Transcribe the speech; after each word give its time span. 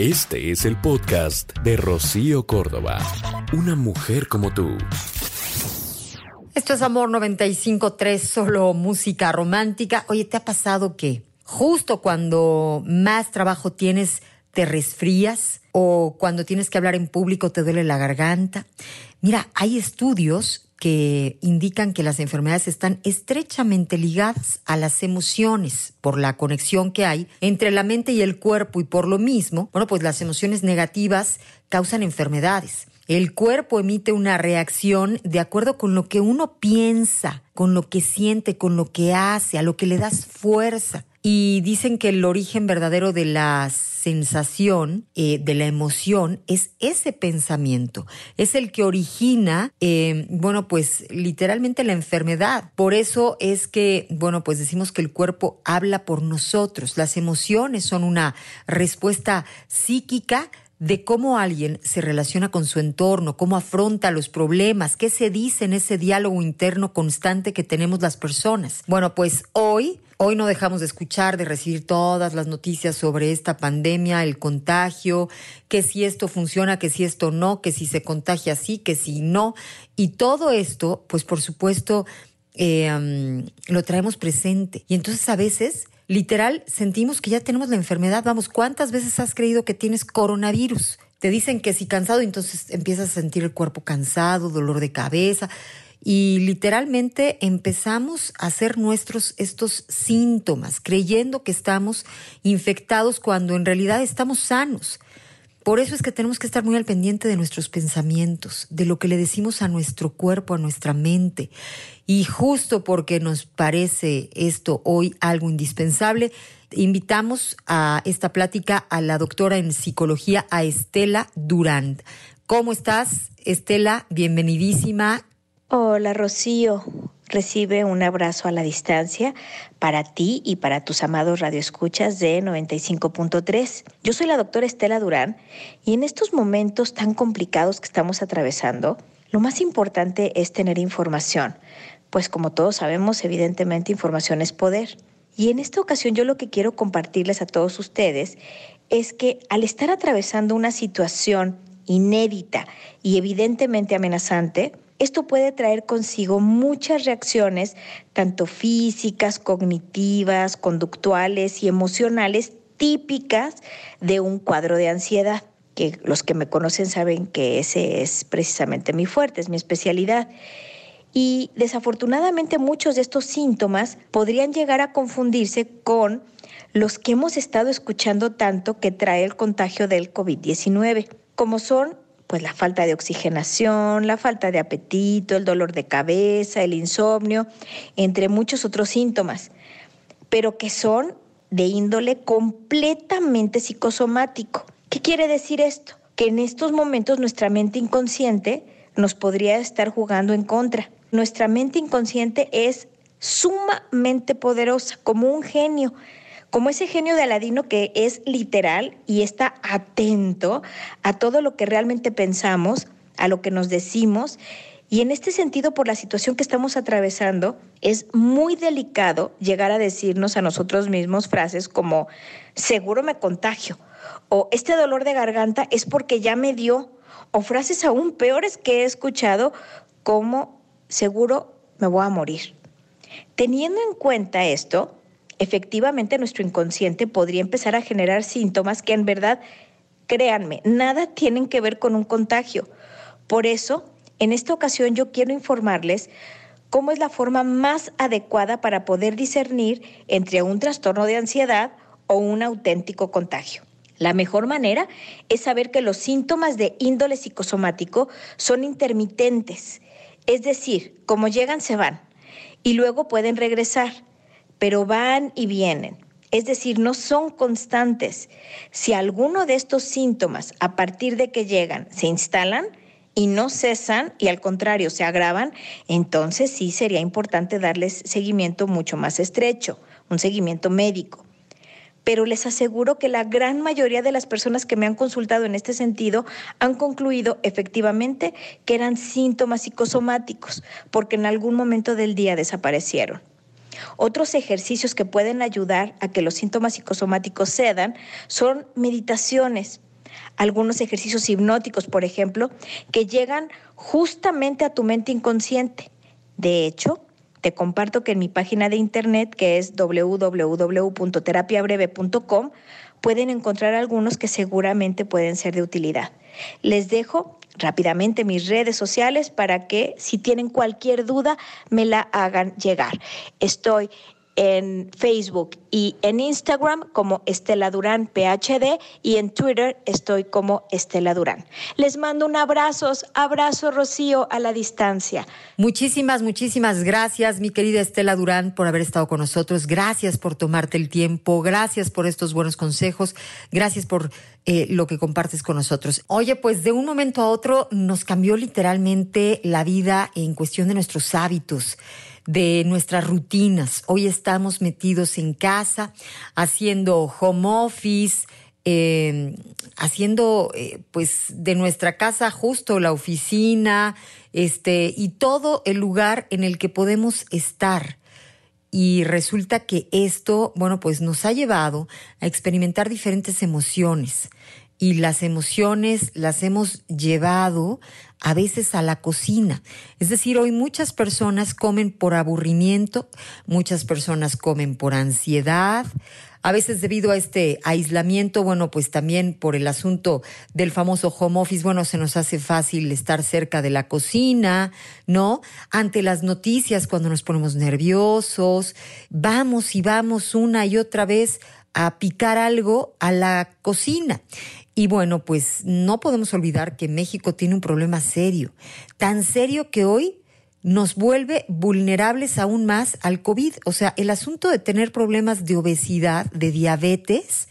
Este 0.00 0.50
es 0.50 0.64
el 0.64 0.80
podcast 0.80 1.52
de 1.58 1.76
Rocío 1.76 2.46
Córdoba. 2.46 3.06
Una 3.52 3.76
mujer 3.76 4.28
como 4.28 4.50
tú. 4.50 4.78
Esto 6.54 6.72
es 6.72 6.80
Amor 6.80 7.10
95.3, 7.10 8.18
solo 8.18 8.72
música 8.72 9.30
romántica. 9.30 10.06
Oye, 10.08 10.24
¿te 10.24 10.38
ha 10.38 10.44
pasado 10.46 10.96
que 10.96 11.22
justo 11.44 12.00
cuando 12.00 12.82
más 12.86 13.30
trabajo 13.30 13.72
tienes, 13.72 14.22
te 14.52 14.64
resfrías? 14.64 15.60
¿O 15.72 16.16
cuando 16.18 16.46
tienes 16.46 16.70
que 16.70 16.78
hablar 16.78 16.94
en 16.94 17.06
público 17.06 17.52
te 17.52 17.62
duele 17.62 17.84
la 17.84 17.98
garganta? 17.98 18.64
Mira, 19.20 19.48
hay 19.52 19.76
estudios 19.76 20.69
que 20.80 21.38
indican 21.42 21.92
que 21.92 22.02
las 22.02 22.18
enfermedades 22.18 22.66
están 22.66 23.00
estrechamente 23.04 23.98
ligadas 23.98 24.60
a 24.64 24.76
las 24.76 25.04
emociones 25.04 25.92
por 26.00 26.18
la 26.18 26.38
conexión 26.38 26.90
que 26.90 27.04
hay 27.04 27.28
entre 27.42 27.70
la 27.70 27.84
mente 27.84 28.12
y 28.12 28.22
el 28.22 28.38
cuerpo 28.38 28.80
y 28.80 28.84
por 28.84 29.06
lo 29.06 29.18
mismo, 29.18 29.68
bueno, 29.72 29.86
pues 29.86 30.02
las 30.02 30.20
emociones 30.22 30.62
negativas 30.62 31.38
causan 31.68 32.02
enfermedades. 32.02 32.88
El 33.08 33.34
cuerpo 33.34 33.78
emite 33.78 34.12
una 34.12 34.38
reacción 34.38 35.20
de 35.22 35.40
acuerdo 35.40 35.76
con 35.76 35.94
lo 35.94 36.08
que 36.08 36.20
uno 36.20 36.54
piensa, 36.60 37.42
con 37.54 37.74
lo 37.74 37.88
que 37.88 38.00
siente, 38.00 38.56
con 38.56 38.76
lo 38.76 38.90
que 38.90 39.12
hace, 39.12 39.58
a 39.58 39.62
lo 39.62 39.76
que 39.76 39.86
le 39.86 39.98
das 39.98 40.24
fuerza. 40.24 41.04
Y 41.22 41.60
dicen 41.62 41.98
que 41.98 42.08
el 42.08 42.24
origen 42.24 42.66
verdadero 42.66 43.12
de 43.12 43.26
la 43.26 43.68
sensación, 43.70 45.04
eh, 45.14 45.38
de 45.38 45.54
la 45.54 45.66
emoción, 45.66 46.40
es 46.46 46.70
ese 46.78 47.12
pensamiento. 47.12 48.06
Es 48.38 48.54
el 48.54 48.72
que 48.72 48.82
origina, 48.82 49.74
eh, 49.80 50.26
bueno, 50.30 50.68
pues 50.68 51.04
literalmente 51.10 51.84
la 51.84 51.92
enfermedad. 51.92 52.72
Por 52.74 52.94
eso 52.94 53.36
es 53.40 53.68
que, 53.68 54.06
bueno, 54.10 54.42
pues 54.42 54.58
decimos 54.58 54.92
que 54.92 55.02
el 55.02 55.12
cuerpo 55.12 55.60
habla 55.66 56.06
por 56.06 56.22
nosotros. 56.22 56.96
Las 56.96 57.18
emociones 57.18 57.84
son 57.84 58.02
una 58.02 58.34
respuesta 58.66 59.44
psíquica 59.68 60.50
de 60.78 61.04
cómo 61.04 61.38
alguien 61.38 61.78
se 61.82 62.00
relaciona 62.00 62.50
con 62.50 62.64
su 62.64 62.80
entorno, 62.80 63.36
cómo 63.36 63.56
afronta 63.56 64.10
los 64.10 64.30
problemas, 64.30 64.96
qué 64.96 65.10
se 65.10 65.28
dice 65.28 65.66
en 65.66 65.74
ese 65.74 65.98
diálogo 65.98 66.40
interno 66.40 66.94
constante 66.94 67.52
que 67.52 67.64
tenemos 67.64 68.00
las 68.00 68.16
personas. 68.16 68.82
Bueno, 68.86 69.14
pues 69.14 69.44
hoy 69.52 70.00
Hoy 70.22 70.36
no 70.36 70.44
dejamos 70.44 70.80
de 70.80 70.86
escuchar, 70.86 71.38
de 71.38 71.46
recibir 71.46 71.86
todas 71.86 72.34
las 72.34 72.46
noticias 72.46 72.94
sobre 72.94 73.32
esta 73.32 73.56
pandemia, 73.56 74.22
el 74.22 74.38
contagio, 74.38 75.30
que 75.66 75.82
si 75.82 76.04
esto 76.04 76.28
funciona, 76.28 76.78
que 76.78 76.90
si 76.90 77.04
esto 77.04 77.30
no, 77.30 77.62
que 77.62 77.72
si 77.72 77.86
se 77.86 78.02
contagia 78.02 78.52
así, 78.52 78.76
que 78.76 78.96
si 78.96 79.22
no. 79.22 79.54
Y 79.96 80.08
todo 80.08 80.50
esto, 80.50 81.06
pues 81.08 81.24
por 81.24 81.40
supuesto, 81.40 82.04
eh, 82.52 83.46
lo 83.68 83.82
traemos 83.82 84.18
presente. 84.18 84.84
Y 84.88 84.94
entonces 84.94 85.26
a 85.30 85.36
veces, 85.36 85.88
literal, 86.06 86.64
sentimos 86.66 87.22
que 87.22 87.30
ya 87.30 87.40
tenemos 87.40 87.70
la 87.70 87.76
enfermedad. 87.76 88.22
Vamos, 88.22 88.50
¿cuántas 88.50 88.90
veces 88.92 89.18
has 89.20 89.34
creído 89.34 89.64
que 89.64 89.72
tienes 89.72 90.04
coronavirus? 90.04 90.98
Te 91.18 91.30
dicen 91.30 91.60
que 91.60 91.72
si 91.72 91.86
cansado, 91.86 92.20
entonces 92.20 92.68
empiezas 92.68 93.08
a 93.08 93.20
sentir 93.22 93.42
el 93.42 93.54
cuerpo 93.54 93.84
cansado, 93.84 94.50
dolor 94.50 94.80
de 94.80 94.92
cabeza 94.92 95.48
y 96.02 96.38
literalmente 96.40 97.38
empezamos 97.44 98.32
a 98.38 98.46
hacer 98.46 98.78
nuestros 98.78 99.34
estos 99.36 99.84
síntomas, 99.88 100.80
creyendo 100.80 101.42
que 101.42 101.50
estamos 101.50 102.06
infectados 102.42 103.20
cuando 103.20 103.54
en 103.56 103.64
realidad 103.64 104.02
estamos 104.02 104.38
sanos. 104.38 104.98
Por 105.62 105.78
eso 105.78 105.94
es 105.94 106.00
que 106.00 106.10
tenemos 106.10 106.38
que 106.38 106.46
estar 106.46 106.64
muy 106.64 106.74
al 106.76 106.86
pendiente 106.86 107.28
de 107.28 107.36
nuestros 107.36 107.68
pensamientos, 107.68 108.66
de 108.70 108.86
lo 108.86 108.98
que 108.98 109.08
le 109.08 109.18
decimos 109.18 109.60
a 109.60 109.68
nuestro 109.68 110.10
cuerpo, 110.14 110.54
a 110.54 110.58
nuestra 110.58 110.94
mente. 110.94 111.50
Y 112.06 112.24
justo 112.24 112.82
porque 112.82 113.20
nos 113.20 113.44
parece 113.44 114.30
esto 114.34 114.80
hoy 114.86 115.14
algo 115.20 115.50
indispensable, 115.50 116.32
invitamos 116.72 117.58
a 117.66 118.00
esta 118.06 118.32
plática 118.32 118.78
a 118.78 119.02
la 119.02 119.18
doctora 119.18 119.58
en 119.58 119.74
psicología, 119.74 120.46
a 120.50 120.64
Estela 120.64 121.28
Durand. 121.34 122.02
¿Cómo 122.46 122.72
estás, 122.72 123.30
Estela? 123.44 124.06
Bienvenidísima. 124.08 125.26
Hola 125.72 126.14
Rocío, 126.14 126.82
recibe 127.28 127.84
un 127.84 128.02
abrazo 128.02 128.48
a 128.48 128.50
la 128.50 128.62
distancia 128.62 129.36
para 129.78 130.02
ti 130.02 130.42
y 130.44 130.56
para 130.56 130.84
tus 130.84 131.04
amados 131.04 131.38
radioescuchas 131.38 132.18
de 132.18 132.42
95.3. 132.42 133.84
Yo 134.02 134.12
soy 134.12 134.26
la 134.26 134.36
doctora 134.36 134.66
Estela 134.66 134.98
Durán 134.98 135.36
y 135.84 135.94
en 135.94 136.02
estos 136.02 136.32
momentos 136.32 136.92
tan 136.92 137.14
complicados 137.14 137.80
que 137.80 137.86
estamos 137.86 138.20
atravesando, 138.20 138.98
lo 139.30 139.38
más 139.38 139.60
importante 139.60 140.32
es 140.34 140.52
tener 140.52 140.76
información, 140.76 141.54
pues 142.10 142.28
como 142.28 142.50
todos 142.50 142.74
sabemos, 142.74 143.24
evidentemente 143.24 143.92
información 143.92 144.42
es 144.42 144.52
poder. 144.52 144.98
Y 145.36 145.50
en 145.50 145.60
esta 145.60 145.80
ocasión 145.80 146.16
yo 146.16 146.24
lo 146.24 146.36
que 146.36 146.50
quiero 146.50 146.72
compartirles 146.72 147.42
a 147.42 147.46
todos 147.46 147.78
ustedes 147.78 148.38
es 148.88 149.12
que 149.12 149.38
al 149.48 149.62
estar 149.62 149.88
atravesando 149.90 150.56
una 150.56 150.72
situación 150.72 151.58
inédita 151.86 152.66
y 153.04 153.18
evidentemente 153.18 153.94
amenazante, 153.94 154.72
esto 155.00 155.26
puede 155.26 155.50
traer 155.50 155.86
consigo 155.86 156.40
muchas 156.40 157.06
reacciones, 157.06 157.74
tanto 158.12 158.44
físicas, 158.44 159.38
cognitivas, 159.38 160.58
conductuales 160.58 161.62
y 161.62 161.68
emocionales 161.68 162.52
típicas 162.76 163.56
de 164.00 164.20
un 164.20 164.38
cuadro 164.38 164.76
de 164.76 164.88
ansiedad, 164.88 165.42
que 165.74 165.98
los 166.04 166.22
que 166.22 166.34
me 166.34 166.50
conocen 166.50 166.84
saben 166.84 167.26
que 167.26 167.58
ese 167.58 168.02
es 168.02 168.24
precisamente 168.24 168.92
mi 168.92 169.06
fuerte, 169.06 169.40
es 169.40 169.48
mi 169.48 169.56
especialidad. 169.56 170.28
Y 171.14 171.50
desafortunadamente 171.56 172.58
muchos 172.58 172.94
de 172.94 173.00
estos 173.00 173.24
síntomas 173.24 173.96
podrían 174.10 174.52
llegar 174.52 174.82
a 174.82 174.92
confundirse 174.92 175.66
con 175.82 176.22
los 176.74 176.98
que 176.98 177.12
hemos 177.12 177.38
estado 177.38 177.70
escuchando 177.70 178.32
tanto 178.32 178.78
que 178.78 178.90
trae 178.90 179.24
el 179.24 179.34
contagio 179.34 179.88
del 179.88 180.12
COVID-19, 180.12 181.08
como 181.34 181.58
son 181.58 181.96
pues 182.30 182.42
la 182.42 182.54
falta 182.54 182.86
de 182.86 182.94
oxigenación, 182.94 184.06
la 184.06 184.16
falta 184.16 184.52
de 184.52 184.60
apetito, 184.60 185.34
el 185.34 185.44
dolor 185.44 185.72
de 185.72 185.86
cabeza, 185.86 186.62
el 186.62 186.74
insomnio, 186.74 187.48
entre 187.96 188.28
muchos 188.28 188.64
otros 188.64 188.88
síntomas, 188.88 189.50
pero 190.28 190.56
que 190.56 190.70
son 190.70 191.14
de 191.50 191.64
índole 191.64 192.18
completamente 192.18 193.58
psicosomático. 193.58 194.64
¿Qué 194.90 195.00
quiere 195.00 195.26
decir 195.26 195.60
esto? 195.60 195.94
Que 196.14 196.28
en 196.28 196.38
estos 196.38 196.70
momentos 196.70 197.18
nuestra 197.18 197.50
mente 197.50 197.80
inconsciente 197.80 198.62
nos 198.94 199.14
podría 199.16 199.58
estar 199.58 199.88
jugando 199.88 200.32
en 200.32 200.44
contra. 200.44 200.88
Nuestra 201.10 201.48
mente 201.48 201.80
inconsciente 201.80 202.48
es 202.52 202.86
sumamente 203.18 204.36
poderosa, 204.36 205.00
como 205.02 205.34
un 205.34 205.42
genio 205.42 205.94
como 206.50 206.68
ese 206.68 206.86
genio 206.86 207.14
de 207.16 207.22
Aladino 207.22 207.68
que 207.68 207.92
es 207.94 208.22
literal 208.26 208.96
y 209.06 209.22
está 209.22 209.54
atento 209.62 210.62
a 211.02 211.14
todo 211.14 211.42
lo 211.42 211.56
que 211.56 211.66
realmente 211.66 212.10
pensamos, 212.10 212.88
a 213.16 213.28
lo 213.28 213.40
que 213.40 213.50
nos 213.50 213.68
decimos. 213.68 214.38
Y 214.88 215.02
en 215.02 215.12
este 215.12 215.30
sentido, 215.30 215.72
por 215.72 215.86
la 215.86 215.94
situación 215.94 216.34
que 216.34 216.42
estamos 216.42 216.76
atravesando, 216.76 217.56
es 217.80 218.06
muy 218.12 218.56
delicado 218.56 219.32
llegar 219.38 219.70
a 219.70 219.78
decirnos 219.78 220.36
a 220.36 220.42
nosotros 220.42 220.88
mismos 220.88 221.28
frases 221.28 221.68
como, 221.68 222.08
seguro 222.54 223.04
me 223.04 223.14
contagio, 223.14 223.78
o 224.28 224.48
este 224.50 224.74
dolor 224.74 225.04
de 225.04 225.12
garganta 225.12 225.68
es 225.70 225.84
porque 225.84 226.20
ya 226.20 226.34
me 226.34 226.54
dio, 226.54 226.90
o 227.30 227.42
frases 227.42 227.84
aún 227.84 228.12
peores 228.12 228.58
que 228.58 228.82
he 228.82 228.84
escuchado 228.84 229.52
como, 230.02 230.60
seguro 230.88 231.54
me 231.78 231.86
voy 231.86 232.04
a 232.04 232.08
morir. 232.08 232.54
Teniendo 233.36 233.80
en 233.88 233.94
cuenta 233.94 234.44
esto, 234.44 234.99
efectivamente 235.40 236.18
nuestro 236.18 236.44
inconsciente 236.44 237.08
podría 237.08 237.40
empezar 237.40 237.74
a 237.74 237.82
generar 237.82 238.22
síntomas 238.22 238.82
que 238.82 238.92
en 238.92 239.06
verdad, 239.06 239.40
créanme, 240.06 240.60
nada 240.64 241.08
tienen 241.08 241.48
que 241.48 241.62
ver 241.62 241.80
con 241.80 241.96
un 241.96 242.04
contagio. 242.04 242.68
Por 243.26 243.46
eso, 243.46 243.84
en 244.18 244.32
esta 244.32 244.52
ocasión 244.52 244.94
yo 244.94 245.10
quiero 245.10 245.32
informarles 245.32 246.10
cómo 246.68 246.92
es 246.92 246.98
la 246.98 247.08
forma 247.08 247.42
más 247.42 247.92
adecuada 247.96 248.60
para 248.60 248.84
poder 248.84 249.16
discernir 249.16 249.82
entre 250.08 250.42
un 250.42 250.60
trastorno 250.60 251.06
de 251.06 251.16
ansiedad 251.16 251.72
o 252.06 252.16
un 252.16 252.42
auténtico 252.42 253.10
contagio. 253.10 253.62
La 253.96 254.12
mejor 254.12 254.46
manera 254.46 254.88
es 255.30 255.40
saber 255.40 255.70
que 255.70 255.80
los 255.80 255.96
síntomas 255.96 256.58
de 256.58 256.76
índole 256.78 257.16
psicosomático 257.16 258.08
son 258.36 258.62
intermitentes, 258.62 259.80
es 260.26 260.42
decir, 260.42 261.00
como 261.06 261.28
llegan 261.28 261.62
se 261.62 261.76
van 261.76 262.02
y 262.62 262.74
luego 262.74 263.08
pueden 263.08 263.36
regresar 263.36 263.92
pero 264.60 264.86
van 264.86 265.32
y 265.34 265.46
vienen. 265.46 265.96
Es 266.30 266.44
decir, 266.44 266.78
no 266.78 266.94
son 266.94 267.30
constantes. 267.30 268.28
Si 268.70 268.92
alguno 268.92 269.46
de 269.46 269.56
estos 269.56 269.82
síntomas, 269.82 270.54
a 270.60 270.76
partir 270.76 271.16
de 271.16 271.32
que 271.32 271.46
llegan, 271.46 271.88
se 271.90 272.06
instalan, 272.06 272.66
y 273.12 273.26
no 273.26 273.50
cesan 273.50 274.14
y 274.18 274.28
al 274.28 274.40
contrario 274.40 274.88
se 274.88 275.02
agravan, 275.02 275.52
entonces 275.88 276.48
sí 276.52 276.70
sería 276.70 277.00
importante 277.00 277.58
darles 277.58 278.02
seguimiento 278.06 278.68
mucho 278.68 278.96
más 278.96 279.18
estrecho, 279.18 279.80
un 280.08 280.20
seguimiento 280.20 280.70
médico 280.70 281.24
pero 282.04 282.24
les 282.24 282.46
aseguro 282.46 282.98
que 282.98 283.08
la 283.08 283.24
gran 283.24 283.60
mayoría 283.60 284.02
de 284.02 284.12
las 284.12 284.26
personas 284.26 284.66
que 284.66 284.76
me 284.76 284.86
han 284.86 284.94
consultado 284.94 285.44
en 285.44 285.54
este 285.54 285.72
sentido 285.72 286.24
han 286.58 286.74
concluido 286.74 287.38
efectivamente 287.42 288.34
que 288.64 288.74
eran 288.74 288.96
síntomas 288.96 289.62
psicosomáticos, 289.62 290.62
porque 290.90 291.16
en 291.16 291.26
algún 291.26 291.54
momento 291.54 291.94
del 291.94 292.14
día 292.14 292.36
desaparecieron. 292.36 293.20
Otros 293.96 294.34
ejercicios 294.34 294.94
que 294.94 295.04
pueden 295.04 295.42
ayudar 295.42 295.94
a 296.00 296.08
que 296.08 296.22
los 296.22 296.34
síntomas 296.34 296.74
psicosomáticos 296.74 297.50
cedan 297.50 297.94
son 298.28 298.66
meditaciones, 298.74 299.80
algunos 300.36 300.80
ejercicios 300.80 301.28
hipnóticos, 301.28 301.86
por 301.86 302.04
ejemplo, 302.04 302.50
que 302.92 303.06
llegan 303.06 303.48
justamente 303.74 304.64
a 304.64 304.74
tu 304.74 304.84
mente 304.84 305.10
inconsciente. 305.12 305.90
De 306.36 306.66
hecho, 306.66 307.00
te 307.40 307.54
comparto 307.54 308.04
que 308.04 308.12
en 308.12 308.18
mi 308.18 308.28
página 308.28 308.68
de 308.68 308.76
internet, 308.76 309.34
que 309.34 309.56
es 309.58 309.74
www.terapiabreve.com, 309.74 312.50
pueden 313.00 313.30
encontrar 313.30 313.74
algunos 313.74 314.18
que 314.18 314.28
seguramente 314.28 315.04
pueden 315.04 315.34
ser 315.36 315.54
de 315.54 315.62
utilidad. 315.62 316.12
Les 316.62 316.88
dejo 316.88 317.39
rápidamente 317.60 318.24
mis 318.24 318.48
redes 318.48 318.76
sociales 318.76 319.30
para 319.30 319.66
que 319.66 319.94
si 319.98 320.18
tienen 320.18 320.48
cualquier 320.48 321.04
duda 321.04 321.38
me 321.68 321.84
la 321.84 322.00
hagan 322.12 322.54
llegar. 322.56 322.98
Estoy 323.38 323.90
en 324.36 324.90
Facebook 324.96 325.58
y 325.70 325.96
en 326.02 326.20
Instagram 326.20 326.88
como 326.92 327.22
Estela 327.26 327.70
Durán 327.70 328.06
PhD 328.06 328.78
y 329.02 329.16
en 329.16 329.30
Twitter 329.30 329.76
estoy 329.86 330.24
como 330.24 330.66
Estela 330.70 331.14
Durán. 331.14 331.44
Les 331.76 331.96
mando 331.96 332.26
un 332.26 332.36
abrazo, 332.36 332.92
abrazo 333.14 333.70
Rocío 333.70 334.28
a 334.30 334.38
la 334.38 334.52
distancia. 334.52 335.26
Muchísimas, 335.56 336.22
muchísimas 336.22 336.82
gracias 336.82 337.40
mi 337.40 337.50
querida 337.50 337.80
Estela 337.80 338.16
Durán 338.16 338.54
por 338.54 338.66
haber 338.66 338.80
estado 338.82 339.08
con 339.08 339.20
nosotros. 339.20 339.66
Gracias 339.66 340.18
por 340.18 340.34
tomarte 340.34 340.76
el 340.76 340.88
tiempo, 340.88 341.42
gracias 341.42 341.90
por 341.90 342.06
estos 342.06 342.32
buenos 342.34 342.56
consejos, 342.56 343.14
gracias 343.50 343.86
por 343.86 344.10
eh, 344.46 344.66
lo 344.70 344.86
que 344.86 344.98
compartes 344.98 345.42
con 345.42 345.56
nosotros. 345.56 346.02
Oye, 346.06 346.34
pues 346.34 346.64
de 346.64 346.72
un 346.72 346.86
momento 346.86 347.20
a 347.20 347.28
otro 347.28 347.68
nos 347.70 348.04
cambió 348.04 348.36
literalmente 348.36 349.40
la 349.44 349.64
vida 349.64 350.10
en 350.14 350.34
cuestión 350.34 350.68
de 350.68 350.74
nuestros 350.74 351.14
hábitos 351.14 351.76
de 352.26 352.64
nuestras 352.66 353.06
rutinas. 353.06 353.82
Hoy 353.86 354.06
estamos 354.06 354.60
metidos 354.60 355.18
en 355.18 355.34
casa, 355.34 355.92
haciendo 356.34 357.12
home 357.20 357.48
office, 357.48 358.26
em, 358.64 359.36
haciendo 359.76 360.50
eh, 360.54 360.80
pues 360.90 361.26
de 361.28 361.54
nuestra 361.54 361.96
casa 361.96 362.30
justo 362.30 362.78
la 362.80 362.92
oficina, 362.92 363.96
este, 364.32 364.92
y 364.96 365.10
todo 365.10 365.62
el 365.64 365.78
lugar 365.78 366.26
en 366.30 366.44
el 366.44 366.58
que 366.58 366.68
podemos 366.68 367.26
estar. 367.30 367.98
Y 368.70 369.02
resulta 369.04 369.60
que 369.60 369.88
esto, 369.90 370.52
bueno, 370.54 370.78
pues 370.78 371.00
nos 371.00 371.24
ha 371.24 371.32
llevado 371.32 371.88
a 372.20 372.26
experimentar 372.26 372.88
diferentes 372.88 373.42
emociones. 373.42 374.28
Y 374.80 374.94
las 374.94 375.22
emociones 375.22 376.10
las 376.14 376.42
hemos 376.42 376.84
llevado 376.88 377.80
a 378.20 378.34
veces 378.34 378.74
a 378.74 378.82
la 378.82 379.00
cocina. 379.00 379.62
Es 379.98 380.08
decir, 380.08 380.38
hoy 380.38 380.50
muchas 380.50 380.92
personas 380.92 381.54
comen 381.54 381.92
por 381.92 382.14
aburrimiento, 382.14 383.08
muchas 383.46 383.84
personas 383.84 384.36
comen 384.36 384.74
por 384.74 384.94
ansiedad, 384.94 385.86
a 386.42 386.52
veces 386.52 386.80
debido 386.80 387.10
a 387.10 387.16
este 387.18 387.60
aislamiento, 387.64 388.42
bueno, 388.42 388.70
pues 388.70 388.90
también 388.90 389.34
por 389.34 389.56
el 389.56 389.66
asunto 389.66 390.22
del 390.54 390.70
famoso 390.70 391.08
home 391.08 391.38
office, 391.38 391.62
bueno, 391.62 391.84
se 391.84 391.98
nos 391.98 392.16
hace 392.16 392.38
fácil 392.38 392.90
estar 392.92 393.22
cerca 393.22 393.60
de 393.60 393.68
la 393.68 393.88
cocina, 393.88 394.72
¿no? 395.06 395.42
Ante 395.70 396.00
las 396.00 396.22
noticias, 396.22 396.86
cuando 396.86 397.10
nos 397.10 397.22
ponemos 397.22 397.56
nerviosos, 397.56 398.74
vamos 399.10 399.74
y 399.74 399.82
vamos 399.82 400.34
una 400.34 400.64
y 400.64 400.78
otra 400.78 401.04
vez 401.04 401.40
a 401.74 401.98
picar 401.98 402.38
algo 402.38 402.96
a 403.00 403.12
la 403.12 403.50
cocina. 403.60 404.22
Y 404.80 404.86
bueno, 404.86 405.26
pues 405.26 405.66
no 405.66 406.00
podemos 406.00 406.32
olvidar 406.32 406.78
que 406.78 406.88
México 406.88 407.34
tiene 407.34 407.54
un 407.54 407.60
problema 407.60 408.00
serio, 408.00 408.54
tan 408.96 409.24
serio 409.24 409.70
que 409.70 409.84
hoy 409.84 410.22
nos 410.62 410.94
vuelve 410.94 411.44
vulnerables 411.48 412.38
aún 412.38 412.64
más 412.64 412.96
al 413.02 413.20
COVID. 413.20 413.56
O 413.66 413.72
sea, 413.72 413.92
el 413.98 414.08
asunto 414.08 414.50
de 414.50 414.58
tener 414.58 414.90
problemas 414.90 415.44
de 415.44 415.58
obesidad, 415.58 416.32
de 416.32 416.50
diabetes, 416.50 417.48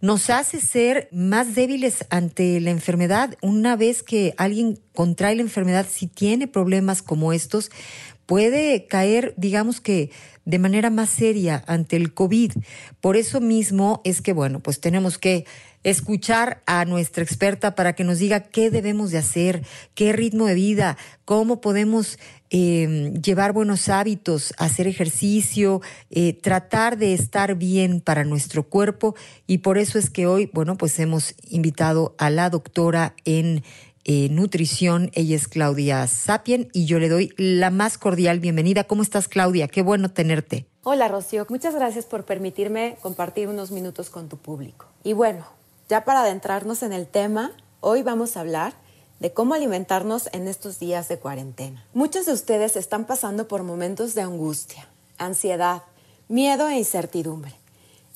nos 0.00 0.30
hace 0.30 0.60
ser 0.60 1.08
más 1.10 1.56
débiles 1.56 2.06
ante 2.08 2.60
la 2.60 2.70
enfermedad. 2.70 3.36
Una 3.42 3.74
vez 3.74 4.04
que 4.04 4.32
alguien 4.36 4.78
contrae 4.94 5.34
la 5.34 5.42
enfermedad, 5.42 5.88
si 5.90 6.06
tiene 6.06 6.46
problemas 6.46 7.02
como 7.02 7.32
estos, 7.32 7.72
puede 8.26 8.86
caer, 8.86 9.34
digamos 9.36 9.80
que 9.80 10.12
de 10.44 10.60
manera 10.60 10.90
más 10.90 11.10
seria 11.10 11.64
ante 11.66 11.96
el 11.96 12.14
COVID. 12.14 12.52
Por 13.00 13.16
eso 13.16 13.40
mismo 13.40 14.00
es 14.04 14.22
que, 14.22 14.32
bueno, 14.32 14.60
pues 14.60 14.80
tenemos 14.80 15.18
que 15.18 15.46
escuchar 15.82 16.62
a 16.66 16.84
nuestra 16.84 17.22
experta 17.22 17.74
para 17.74 17.94
que 17.94 18.04
nos 18.04 18.18
diga 18.18 18.40
qué 18.40 18.70
debemos 18.70 19.10
de 19.10 19.18
hacer, 19.18 19.64
qué 19.94 20.12
ritmo 20.12 20.46
de 20.46 20.54
vida, 20.54 20.96
cómo 21.24 21.60
podemos 21.60 22.18
em, 22.50 23.14
llevar 23.14 23.52
buenos 23.52 23.88
hábitos, 23.88 24.52
hacer 24.58 24.86
ejercicio, 24.86 25.80
eh, 26.10 26.32
tratar 26.32 26.98
de 26.98 27.14
estar 27.14 27.54
bien 27.54 28.00
para 28.00 28.24
nuestro 28.24 28.64
cuerpo. 28.64 29.14
Y 29.46 29.58
por 29.58 29.78
eso 29.78 29.98
es 29.98 30.10
que 30.10 30.26
hoy, 30.26 30.50
bueno, 30.52 30.76
pues 30.76 30.98
hemos 30.98 31.34
invitado 31.48 32.14
a 32.18 32.30
la 32.30 32.50
doctora 32.50 33.14
en 33.24 33.62
eh, 34.04 34.28
nutrición. 34.30 35.10
Ella 35.14 35.36
es 35.36 35.46
Claudia 35.46 36.06
Sapien 36.06 36.68
y 36.72 36.86
yo 36.86 36.98
le 36.98 37.08
doy 37.08 37.32
la 37.36 37.70
más 37.70 37.98
cordial 37.98 38.40
bienvenida. 38.40 38.84
¿Cómo 38.84 39.02
estás, 39.02 39.28
Claudia? 39.28 39.68
Qué 39.68 39.82
bueno 39.82 40.10
tenerte. 40.10 40.66
Hola, 40.82 41.08
Rocío. 41.08 41.46
Muchas 41.50 41.74
gracias 41.74 42.06
por 42.06 42.24
permitirme 42.24 42.96
compartir 43.02 43.48
unos 43.48 43.70
minutos 43.70 44.08
con 44.08 44.30
tu 44.30 44.38
público. 44.38 44.86
Y 45.04 45.12
bueno, 45.12 45.44
ya 45.90 46.04
para 46.04 46.22
adentrarnos 46.22 46.84
en 46.84 46.92
el 46.92 47.08
tema, 47.08 47.50
hoy 47.80 48.02
vamos 48.02 48.36
a 48.36 48.40
hablar 48.40 48.74
de 49.18 49.32
cómo 49.32 49.54
alimentarnos 49.54 50.28
en 50.32 50.46
estos 50.46 50.78
días 50.78 51.08
de 51.08 51.18
cuarentena. 51.18 51.84
Muchos 51.94 52.26
de 52.26 52.32
ustedes 52.32 52.76
están 52.76 53.06
pasando 53.06 53.48
por 53.48 53.64
momentos 53.64 54.14
de 54.14 54.22
angustia, 54.22 54.88
ansiedad, 55.18 55.82
miedo 56.28 56.68
e 56.68 56.78
incertidumbre. 56.78 57.56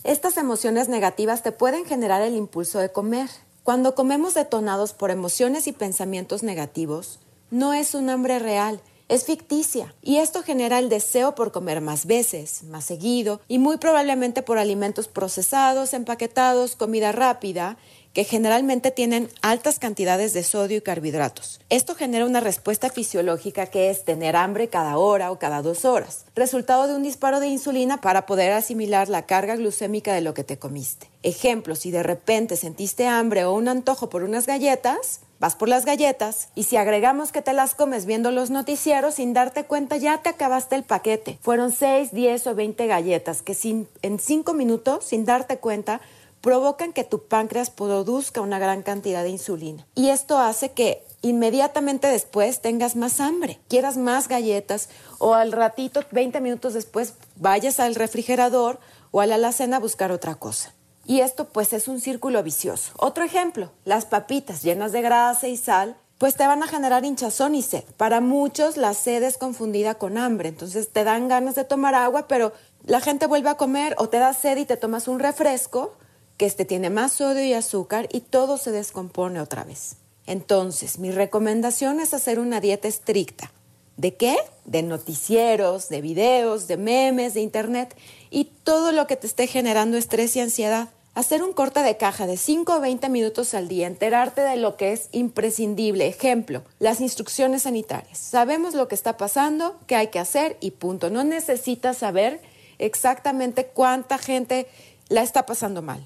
Estas 0.05 0.37
emociones 0.37 0.89
negativas 0.89 1.43
te 1.43 1.51
pueden 1.51 1.85
generar 1.85 2.23
el 2.23 2.37
impulso 2.37 2.79
de 2.79 2.93
comer. 2.93 3.29
Cuando 3.65 3.97
comemos 3.97 4.35
detonados 4.35 4.93
por 4.93 5.11
emociones 5.11 5.67
y 5.67 5.73
pensamientos 5.73 6.45
negativos, 6.45 7.19
no 7.51 7.75
es 7.75 7.97
un 7.97 8.09
hambre 8.09 8.39
real, 8.39 8.81
es 9.09 9.25
ficticia 9.25 9.95
y 10.03 10.17
esto 10.17 10.43
genera 10.43 10.79
el 10.79 10.89
deseo 10.89 11.35
por 11.35 11.53
comer 11.53 11.81
más 11.81 12.07
veces, 12.07 12.63
más 12.65 12.85
seguido 12.85 13.41
y 13.49 13.59
muy 13.59 13.77
probablemente 13.77 14.43
por 14.43 14.59
alimentos 14.59 15.09
procesados, 15.09 15.93
empaquetados, 15.93 16.77
comida 16.77 17.13
rápida 17.13 17.77
que 18.15 18.25
generalmente 18.25 18.93
tienen 18.93 19.29
altas 19.43 19.81
cantidades 19.81 20.33
de 20.33 20.45
sodio 20.45 20.79
y 20.79 20.81
carbohidratos. 20.81 21.61
Esto 21.69 21.97
genera 21.97 22.25
una 22.25 22.39
respuesta 22.39 22.89
fisiológica 22.89 23.67
que 23.67 23.91
es 23.91 24.05
tener 24.05 24.37
hambre 24.37 24.69
cada 24.69 24.97
hora 24.97 25.33
o 25.33 25.39
cada 25.41 25.63
dos 25.63 25.85
horas, 25.85 26.25
resultado 26.37 26.87
de 26.87 26.95
un 26.95 27.03
disparo 27.03 27.41
de 27.41 27.49
insulina 27.49 28.01
para 28.01 28.25
poder 28.25 28.53
asimilar 28.53 29.09
la 29.09 29.27
carga 29.27 29.57
glucémica 29.57 30.15
de 30.15 30.21
lo 30.21 30.33
que 30.33 30.45
te 30.45 30.59
comiste. 30.59 31.11
Ejemplo, 31.25 31.75
si 31.75 31.91
de 31.91 32.05
repente 32.05 32.57
sentiste 32.57 33.09
hambre 33.09 33.45
o 33.45 33.53
un 33.53 33.67
antojo 33.67 34.09
por 34.09 34.23
unas 34.23 34.47
galletas, 34.47 35.21
vas 35.45 35.57
por 35.57 35.69
las 35.69 35.85
galletas 35.85 36.49
y 36.55 36.63
si 36.63 36.79
agregamos 36.79 37.31
que 37.31 37.43
te 37.43 37.53
las 37.53 37.75
comes 37.75 38.07
viendo 38.07 38.31
los 38.31 38.49
noticieros 38.49 39.17
sin 39.17 39.35
darte 39.35 39.65
cuenta 39.65 39.99
ya 39.99 40.17
te 40.23 40.31
acabaste 40.31 40.75
el 40.75 40.85
paquete. 40.85 41.39
Fueron 41.43 41.71
6, 41.71 42.13
10 42.13 42.47
o 42.47 42.55
20 42.55 42.87
galletas 42.87 43.43
que 43.43 43.55
en 44.01 44.19
5 44.19 44.55
minutos, 44.55 45.05
sin 45.05 45.27
darte 45.27 45.59
cuenta, 45.59 46.01
provocan 46.41 46.95
que 46.95 47.05
tu 47.05 47.25
páncreas 47.27 47.69
produzca 47.69 48.41
una 48.41 48.59
gran 48.59 48.83
cantidad 48.83 49.23
de 49.23 49.29
insulina. 49.29 49.87
Y 49.95 50.09
esto 50.09 50.39
hace 50.39 50.71
que 50.71 51.03
inmediatamente 51.21 52.07
después 52.07 52.63
tengas 52.63 52.97
más 52.97 53.21
hambre, 53.21 53.61
quieras 53.69 53.99
más 53.99 54.29
galletas 54.29 54.89
o 55.19 55.35
al 55.35 55.53
ratito, 55.53 56.01
20 56.11 56.41
minutos 56.41 56.73
después, 56.73 57.17
vayas 57.37 57.81
al 57.81 57.97
refrigerador 57.97 58.81
o 59.11 59.21
a 59.21 59.27
la 59.27 59.35
alacena 59.35 59.77
a 59.77 59.81
buscar 59.81 60.11
otra 60.11 60.37
cosa. 60.37 60.74
Y 61.07 61.21
esto 61.21 61.47
pues 61.47 61.73
es 61.73 61.89
un 61.89 62.01
círculo 62.01 62.43
vicioso. 62.43 62.93
Otro 62.97 63.25
ejemplo, 63.25 63.71
las 63.85 64.07
papitas 64.07 64.63
llenas 64.63 64.93
de 64.93 65.03
grasa 65.03 65.49
y 65.49 65.57
sal 65.57 65.97
pues 66.19 66.37
te 66.37 66.47
van 66.47 66.63
a 66.63 66.69
generar 66.69 67.05
hinchazón 67.05 67.55
y 67.55 67.63
sed. 67.63 67.85
Para 67.97 68.21
muchos 68.21 68.77
la 68.77 68.95
sed 68.95 69.23
es 69.23 69.37
confundida 69.37 69.97
con 69.97 70.17
hambre, 70.17 70.49
entonces 70.49 70.89
te 70.91 71.05
dan 71.05 71.29
ganas 71.29 71.55
de 71.55 71.65
tomar 71.65 71.95
agua, 71.95 72.29
pero 72.29 72.53
la 72.85 73.01
gente 73.01 73.27
vuelve 73.27 73.51
a 73.51 73.57
comer 73.57 73.95
o 73.99 74.09
te 74.09 74.19
da 74.19 74.33
sed 74.33 74.57
y 74.57 74.65
te 74.65 74.77
tomas 74.77 75.09
un 75.09 75.19
refresco 75.19 75.95
que 76.37 76.47
este 76.47 76.65
tiene 76.65 76.91
más 76.91 77.13
sodio 77.13 77.45
y 77.45 77.53
azúcar 77.53 78.09
y 78.13 78.21
todo 78.21 78.59
se 78.59 78.71
descompone 78.71 79.41
otra 79.41 79.65
vez. 79.65 79.97
Entonces, 80.27 80.99
mi 80.99 81.11
recomendación 81.11 82.01
es 82.01 82.15
hacer 82.15 82.39
una 82.39 82.61
dieta 82.61 82.89
estricta. 82.89 83.53
¿De 83.97 84.15
qué? 84.17 84.37
De 84.65 84.83
noticieros, 84.83 85.89
de 85.89 86.01
videos, 86.01 86.67
de 86.67 86.77
memes, 86.77 87.35
de 87.35 87.43
internet 87.43 87.97
y 88.31 88.47
todo 88.65 88.91
lo 88.91 89.07
que 89.07 89.17
te 89.17 89.27
esté 89.27 89.47
generando 89.47 89.97
estrés 89.97 90.35
y 90.37 90.41
ansiedad. 90.41 90.89
Hacer 91.15 91.45
un 91.45 91.53
corte 91.53 91.81
de 91.85 91.97
caja 91.97 92.27
de 92.27 92.37
5 92.37 92.75
o 92.75 92.81
20 92.81 93.09
minutos 93.09 93.55
al 93.55 93.69
día, 93.69 93.87
enterarte 93.87 94.41
de 94.41 94.57
lo 94.57 94.77
que 94.77 94.93
es 94.93 95.11
imprescindible. 95.13 96.09
Ejemplo, 96.09 96.65
las 96.81 97.01
instrucciones 97.01 97.63
sanitarias. 97.63 98.19
Sabemos 98.19 98.75
lo 98.75 98.89
que 98.89 98.97
está 98.97 99.17
pasando, 99.17 99.79
qué 99.87 99.95
hay 99.95 100.09
que 100.09 100.19
hacer 100.19 100.57
y 100.61 100.73
punto. 100.73 101.11
No 101.11 101.23
necesitas 101.23 101.99
saber 101.99 102.41
exactamente 102.79 103.67
cuánta 103.67 104.19
gente 104.19 104.67
la 105.09 105.23
está 105.23 105.47
pasando 105.47 105.83
mal. 105.83 106.05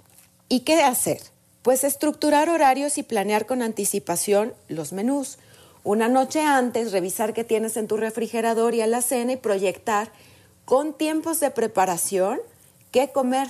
¿Y 0.51 0.61
qué 0.61 0.83
hacer? 0.83 1.23
Pues 1.63 1.85
estructurar 1.85 2.51
horarios 2.51 2.99
y 2.99 3.03
planear 3.03 3.47
con 3.47 3.63
anticipación 3.63 4.53
los 4.69 4.93
menús. 4.93 5.39
Una 5.85 6.09
noche 6.09 6.43
antes, 6.43 6.93
revisar 6.93 7.33
qué 7.33 7.45
tienes 7.45 7.79
en 7.79 7.89
tu 7.89 7.97
refrigerador 7.97 8.75
y 8.75 8.83
a 8.83 8.87
la 8.87 9.01
cena 9.01 9.33
y 9.33 9.37
proyectar 9.37 10.13
con 10.67 10.93
tiempos 10.93 11.41
de 11.41 11.51
preparación 11.51 12.41
qué 12.91 13.09
comer 13.09 13.49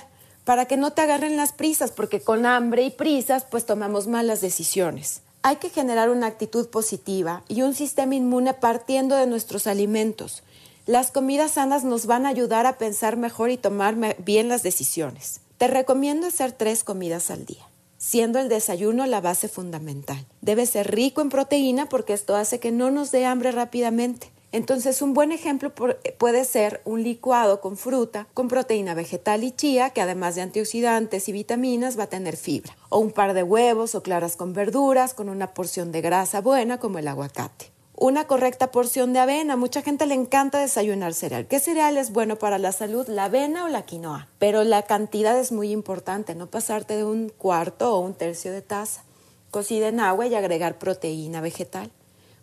para 0.49 0.65
que 0.65 0.77
no 0.77 0.93
te 0.93 1.03
agarren 1.03 1.37
las 1.37 1.53
prisas, 1.53 1.91
porque 1.91 2.21
con 2.21 2.47
hambre 2.47 2.81
y 2.81 2.89
prisas 2.89 3.45
pues 3.47 3.67
tomamos 3.67 4.07
malas 4.07 4.41
decisiones. 4.41 5.21
Hay 5.43 5.57
que 5.57 5.69
generar 5.69 6.09
una 6.09 6.25
actitud 6.25 6.69
positiva 6.69 7.43
y 7.47 7.61
un 7.61 7.75
sistema 7.75 8.15
inmune 8.15 8.55
partiendo 8.55 9.15
de 9.15 9.27
nuestros 9.27 9.67
alimentos. 9.67 10.41
Las 10.87 11.11
comidas 11.11 11.51
sanas 11.51 11.83
nos 11.83 12.07
van 12.07 12.25
a 12.25 12.29
ayudar 12.29 12.65
a 12.65 12.79
pensar 12.79 13.15
mejor 13.15 13.51
y 13.51 13.57
tomar 13.57 13.95
bien 14.17 14.49
las 14.49 14.63
decisiones. 14.63 15.41
Te 15.59 15.67
recomiendo 15.67 16.25
hacer 16.25 16.51
tres 16.51 16.83
comidas 16.83 17.29
al 17.29 17.45
día, 17.45 17.67
siendo 17.99 18.39
el 18.39 18.49
desayuno 18.49 19.05
la 19.05 19.21
base 19.21 19.49
fundamental. 19.49 20.25
Debe 20.41 20.65
ser 20.65 20.89
rico 20.89 21.21
en 21.21 21.29
proteína 21.29 21.89
porque 21.89 22.13
esto 22.13 22.35
hace 22.35 22.59
que 22.59 22.71
no 22.71 22.89
nos 22.89 23.11
dé 23.11 23.27
hambre 23.27 23.51
rápidamente. 23.51 24.31
Entonces, 24.51 25.03
un 25.03 25.13
buen 25.13 25.31
ejemplo 25.31 25.71
puede 26.17 26.43
ser 26.43 26.81
un 26.83 27.03
licuado 27.03 27.61
con 27.61 27.77
fruta, 27.77 28.27
con 28.33 28.47
proteína 28.47 28.95
vegetal 28.95 29.43
y 29.43 29.51
chía, 29.51 29.91
que 29.91 30.01
además 30.01 30.35
de 30.35 30.41
antioxidantes 30.41 31.29
y 31.29 31.31
vitaminas 31.31 31.99
va 31.99 32.03
a 32.03 32.09
tener 32.09 32.35
fibra. 32.35 32.75
O 32.89 32.97
un 32.97 33.11
par 33.11 33.33
de 33.33 33.43
huevos 33.43 33.93
o 33.93 34.01
claras 34.01 34.35
con 34.35 34.53
verduras, 34.53 35.13
con 35.13 35.29
una 35.29 35.53
porción 35.53 35.91
de 35.91 36.01
grasa 36.01 36.41
buena 36.41 36.79
como 36.79 36.97
el 36.97 37.07
aguacate. 37.07 37.71
Una 37.95 38.25
correcta 38.25 38.71
porción 38.71 39.13
de 39.13 39.19
avena. 39.19 39.55
Mucha 39.55 39.81
gente 39.81 40.07
le 40.07 40.15
encanta 40.15 40.59
desayunar 40.59 41.13
cereal. 41.13 41.47
¿Qué 41.47 41.59
cereal 41.59 41.97
es 41.97 42.11
bueno 42.11 42.37
para 42.37 42.57
la 42.57 42.71
salud? 42.71 43.05
¿La 43.07 43.25
avena 43.25 43.65
o 43.65 43.67
la 43.67 43.83
quinoa? 43.83 44.29
Pero 44.39 44.63
la 44.63 44.83
cantidad 44.83 45.37
es 45.37 45.51
muy 45.51 45.71
importante, 45.71 46.33
no 46.33 46.47
pasarte 46.47 46.95
de 46.95 47.03
un 47.03 47.29
cuarto 47.29 47.93
o 47.93 47.99
un 47.99 48.13
tercio 48.13 48.51
de 48.51 48.61
taza. 48.61 49.03
Cocida 49.51 49.89
en 49.89 49.99
agua 49.99 50.27
y 50.27 50.35
agregar 50.35 50.79
proteína 50.79 51.41
vegetal 51.41 51.91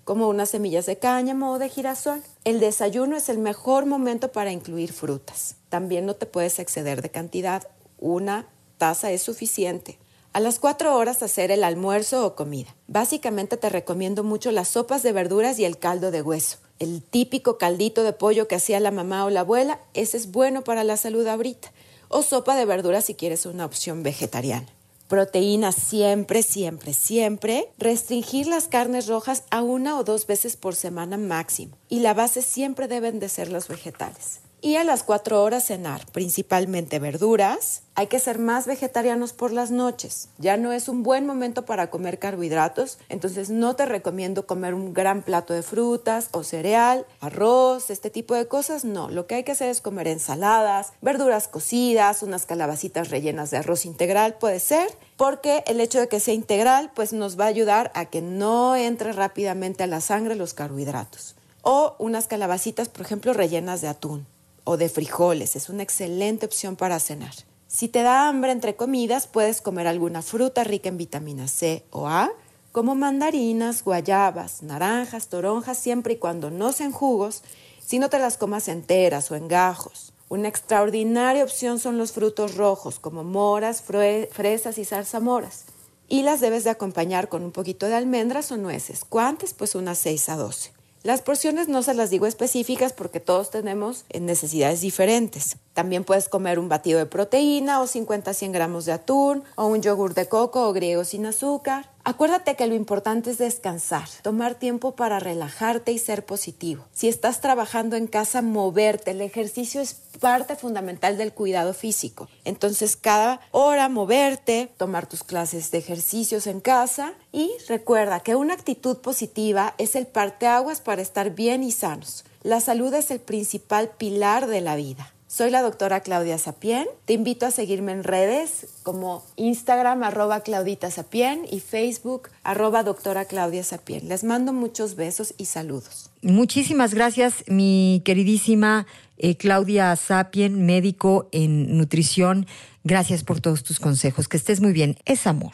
como 0.06 0.28
unas 0.28 0.50
semillas 0.50 0.86
de 0.86 0.98
cáñamo 0.98 1.50
o 1.50 1.58
de 1.58 1.68
girasol. 1.68 2.22
El 2.44 2.60
desayuno 2.60 3.16
es 3.16 3.28
el 3.28 3.38
mejor 3.38 3.86
momento 3.86 4.30
para 4.30 4.52
incluir 4.52 4.92
frutas. 4.92 5.56
También 5.68 6.06
no 6.06 6.14
te 6.14 6.26
puedes 6.26 6.60
exceder 6.60 7.02
de 7.02 7.10
cantidad. 7.10 7.66
Una 7.98 8.46
taza 8.78 9.10
es 9.10 9.22
suficiente. 9.22 9.98
A 10.32 10.38
las 10.38 10.60
cuatro 10.60 10.96
horas 10.96 11.25
hacer 11.25 11.50
el 11.50 11.64
almuerzo 11.64 12.25
o 12.25 12.36
comida. 12.36 12.72
Básicamente 12.86 13.56
te 13.56 13.68
recomiendo 13.68 14.22
mucho 14.22 14.52
las 14.52 14.68
sopas 14.68 15.02
de 15.02 15.10
verduras 15.10 15.58
y 15.58 15.64
el 15.64 15.76
caldo 15.76 16.12
de 16.12 16.22
hueso. 16.22 16.58
El 16.78 17.02
típico 17.02 17.58
caldito 17.58 18.04
de 18.04 18.12
pollo 18.12 18.46
que 18.46 18.54
hacía 18.54 18.78
la 18.78 18.92
mamá 18.92 19.25
o 19.25 19.30
la 19.30 19.40
abuela, 19.40 19.80
ese 19.92 20.18
es 20.18 20.30
bueno 20.30 20.62
para 20.62 20.84
la 20.84 20.96
salud 20.96 21.26
ahorita. 21.26 21.72
O 22.08 22.22
sopa 22.22 22.54
de 22.54 22.64
verduras 22.64 23.06
si 23.06 23.14
quieres 23.14 23.44
una 23.44 23.64
opción 23.64 24.04
vegetariana. 24.04 24.68
Proteínas 25.08 25.75
siempre, 25.75 26.42
siempre, 26.42 26.92
siempre. 26.92 27.70
Restringir 27.78 28.46
las 28.46 28.68
carnes 28.68 29.06
rojas 29.06 29.44
a 29.50 29.62
una 29.62 29.98
o 29.98 30.04
dos 30.04 30.26
veces 30.26 30.56
por 30.56 30.75
semana 30.75 31.16
máximo. 31.16 31.76
Y 31.88 32.00
la 32.00 32.14
base 32.14 32.42
siempre 32.42 32.88
deben 32.88 33.20
de 33.20 33.28
ser 33.28 33.52
los 33.52 33.68
vegetales 33.68 34.40
y 34.66 34.75
a 34.75 34.82
las 34.82 35.04
cuatro 35.04 35.44
horas 35.44 35.66
cenar, 35.66 36.04
principalmente 36.11 36.99
verduras. 36.99 37.82
Hay 37.94 38.08
que 38.08 38.18
ser 38.18 38.40
más 38.40 38.66
vegetarianos 38.66 39.32
por 39.32 39.52
las 39.52 39.70
noches. 39.70 40.28
Ya 40.38 40.56
no 40.56 40.73
es 40.73 40.88
un 40.88 41.04
buen 41.04 41.25
momento 41.25 41.64
para 41.64 41.88
comer 41.88 42.18
carbohidratos, 42.18 42.99
entonces 43.08 43.49
no 43.49 43.76
te 43.76 43.87
recomiendo 43.87 44.44
comer 44.44 44.75
un 44.75 44.92
gran 44.92 45.23
plato 45.23 45.54
de 45.54 45.62
frutas 45.62 46.30
o 46.32 46.42
cereal, 46.42 47.06
arroz, 47.20 47.90
este 47.90 48.11
tipo 48.11 48.35
de 48.35 48.49
cosas. 48.49 48.85
No, 48.85 49.08
lo 49.08 49.28
que 49.28 49.37
hay 49.37 49.44
que 49.44 49.52
hacer 49.52 49.68
es 49.68 49.80
comer 49.80 50.08
ensaladas, 50.08 50.94
verduras 51.00 51.46
cocidas, 51.46 52.25
unas 52.25 52.44
calabacitas 52.44 53.11
rellenas 53.11 53.52
de 53.52 53.58
arroz 53.58 53.87
integral, 53.87 54.35
puede 54.35 54.58
ser, 54.58 54.88
porque 55.16 55.62
el 55.68 55.80
hecho 55.80 56.00
de 56.00 56.08
que 56.08 56.18
sea 56.18 56.35
integral 56.35 56.90
pues 56.92 57.12
nos 57.12 57.38
va 57.38 57.44
a 57.44 57.54
ayudar 57.54 57.92
a 57.94 58.06
que 58.06 58.20
no 58.20 58.75
entre 58.75 59.12
rápidamente 59.12 59.85
a 59.85 59.87
la 59.87 60.00
sangre 60.00 60.35
los 60.35 60.54
carbohidratos. 60.54 61.37
O 61.62 61.94
unas 62.00 62.26
calabacitas, 62.26 62.88
por 62.88 63.02
ejemplo, 63.02 63.32
rellenas 63.32 63.80
de 63.80 63.87
atún 63.87 64.26
o 64.66 64.76
de 64.76 64.90
frijoles. 64.90 65.56
Es 65.56 65.70
una 65.70 65.82
excelente 65.82 66.44
opción 66.44 66.76
para 66.76 66.99
cenar. 66.99 67.32
Si 67.68 67.88
te 67.88 68.02
da 68.02 68.28
hambre 68.28 68.52
entre 68.52 68.76
comidas, 68.76 69.26
puedes 69.26 69.62
comer 69.62 69.87
alguna 69.87 70.23
fruta 70.23 70.64
rica 70.64 70.88
en 70.88 70.99
vitamina 70.99 71.49
C 71.49 71.85
o 71.90 72.08
A, 72.08 72.30
como 72.73 72.94
mandarinas, 72.94 73.82
guayabas, 73.82 74.62
naranjas, 74.62 75.28
toronjas, 75.28 75.78
siempre 75.78 76.14
y 76.14 76.16
cuando 76.18 76.50
no 76.50 76.73
sean 76.73 76.92
jugos, 76.92 77.42
si 77.85 77.99
no 77.99 78.11
te 78.11 78.18
las 78.18 78.37
comas 78.37 78.68
enteras 78.68 79.30
o 79.30 79.37
en 79.37 79.49
gajos. 79.49 80.12
Una 80.28 80.49
extraordinaria 80.49 81.44
opción 81.44 81.78
son 81.78 81.96
los 81.96 82.12
frutos 82.12 82.56
rojos, 82.56 82.99
como 82.99 83.25
moras, 83.25 83.82
fresas 83.82 84.78
y 84.78 84.85
zarzamoras. 84.85 85.64
Y 86.08 86.23
las 86.23 86.40
debes 86.40 86.64
de 86.64 86.70
acompañar 86.70 87.28
con 87.28 87.44
un 87.44 87.52
poquito 87.52 87.87
de 87.87 87.94
almendras 87.94 88.50
o 88.52 88.56
nueces. 88.56 89.04
¿Cuántas? 89.08 89.54
Pues 89.54 89.75
unas 89.75 89.99
6 89.99 90.28
a 90.28 90.37
12. 90.37 90.75
Las 91.06 91.22
porciones 91.22 91.68
no 91.68 91.84
se 91.84 91.94
las 91.94 92.10
digo 92.10 92.26
específicas 92.26 92.92
porque 92.92 93.20
todos 93.20 93.50
tenemos 93.50 94.04
necesidades 94.12 94.80
diferentes. 94.80 95.56
También 95.72 96.02
puedes 96.02 96.28
comer 96.28 96.58
un 96.58 96.68
batido 96.68 96.98
de 96.98 97.06
proteína 97.06 97.80
o 97.80 97.86
50 97.86 98.34
100 98.34 98.50
gramos 98.50 98.86
de 98.86 98.92
atún 98.92 99.44
o 99.54 99.66
un 99.66 99.82
yogur 99.82 100.14
de 100.14 100.28
coco 100.28 100.68
o 100.68 100.72
griego 100.72 101.04
sin 101.04 101.26
azúcar. 101.26 101.88
Acuérdate 102.08 102.54
que 102.54 102.68
lo 102.68 102.76
importante 102.76 103.32
es 103.32 103.38
descansar, 103.38 104.08
tomar 104.22 104.54
tiempo 104.54 104.94
para 104.94 105.18
relajarte 105.18 105.90
y 105.90 105.98
ser 105.98 106.25
positivo. 106.25 106.84
Si 106.92 107.08
estás 107.08 107.40
trabajando 107.40 107.96
en 107.96 108.06
casa, 108.06 108.42
moverte. 108.42 109.10
El 109.10 109.20
ejercicio 109.20 109.80
es 109.80 109.94
parte 110.20 110.54
fundamental 110.54 111.18
del 111.18 111.32
cuidado 111.32 111.75
físico. 111.75 112.28
Entonces, 112.44 112.94
cada 112.94 113.40
hora 113.50 113.88
moverte, 113.88 114.70
tomar 114.76 115.08
tus 115.08 115.25
clases 115.25 115.72
de 115.72 115.78
ejercicios 115.78 116.46
en 116.46 116.60
casa 116.60 117.12
y 117.32 117.50
recuerda 117.68 118.20
que 118.20 118.36
una 118.36 118.54
actitud 118.54 118.98
positiva 118.98 119.75
es 119.76 119.96
el 119.96 120.06
parteaguas 120.06 120.80
para 120.80 121.02
estar 121.02 121.34
bien 121.34 121.64
y 121.64 121.72
sanos. 121.72 122.25
La 122.44 122.60
salud 122.60 122.94
es 122.94 123.10
el 123.10 123.18
principal 123.18 123.90
pilar 123.98 124.46
de 124.46 124.60
la 124.60 124.76
vida. 124.76 125.12
Soy 125.37 125.50
la 125.50 125.61
doctora 125.61 126.00
Claudia 126.00 126.38
Sapien. 126.38 126.87
Te 127.05 127.12
invito 127.12 127.45
a 127.45 127.50
seguirme 127.50 127.93
en 127.93 128.05
redes 128.05 128.69
como 128.83 129.23
Instagram 129.37 130.02
arroba 130.02 130.40
Claudita 130.40 130.90
Sapien 130.90 131.43
y 131.50 131.61
Facebook 131.61 132.31
arroba 132.43 132.83
doctora 132.83 133.26
Claudia 133.26 133.62
Sapien. 133.62 134.09
Les 134.09 134.25
mando 134.25 134.55
muchos 134.55 134.97
besos 134.97 135.35
y 135.37 135.45
saludos. 135.45 136.09
Muchísimas 136.23 136.95
gracias, 136.95 137.45
mi 137.49 138.00
queridísima 138.07 138.87
eh, 139.19 139.37
Claudia 139.37 139.95
Sapien, 139.97 140.64
médico 140.64 141.28
en 141.33 141.76
nutrición. 141.76 142.47
Gracias 142.83 143.23
por 143.23 143.43
todos 143.43 143.62
tus 143.62 143.78
consejos. 143.78 144.28
Que 144.28 144.38
estés 144.38 144.62
muy 144.62 144.73
bien. 144.73 144.97
Es 145.05 145.26
amor. 145.26 145.52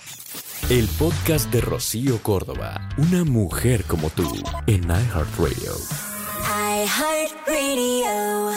El 0.71 0.87
podcast 0.97 1.51
de 1.51 1.61
Rocío 1.61 2.23
Córdoba. 2.23 2.89
Una 2.99 3.25
mujer 3.25 3.83
como 3.83 4.11
tú 4.11 4.33
en 4.69 4.85
iHeartRadio. 4.85 5.73
iHeartRadio. 6.85 8.53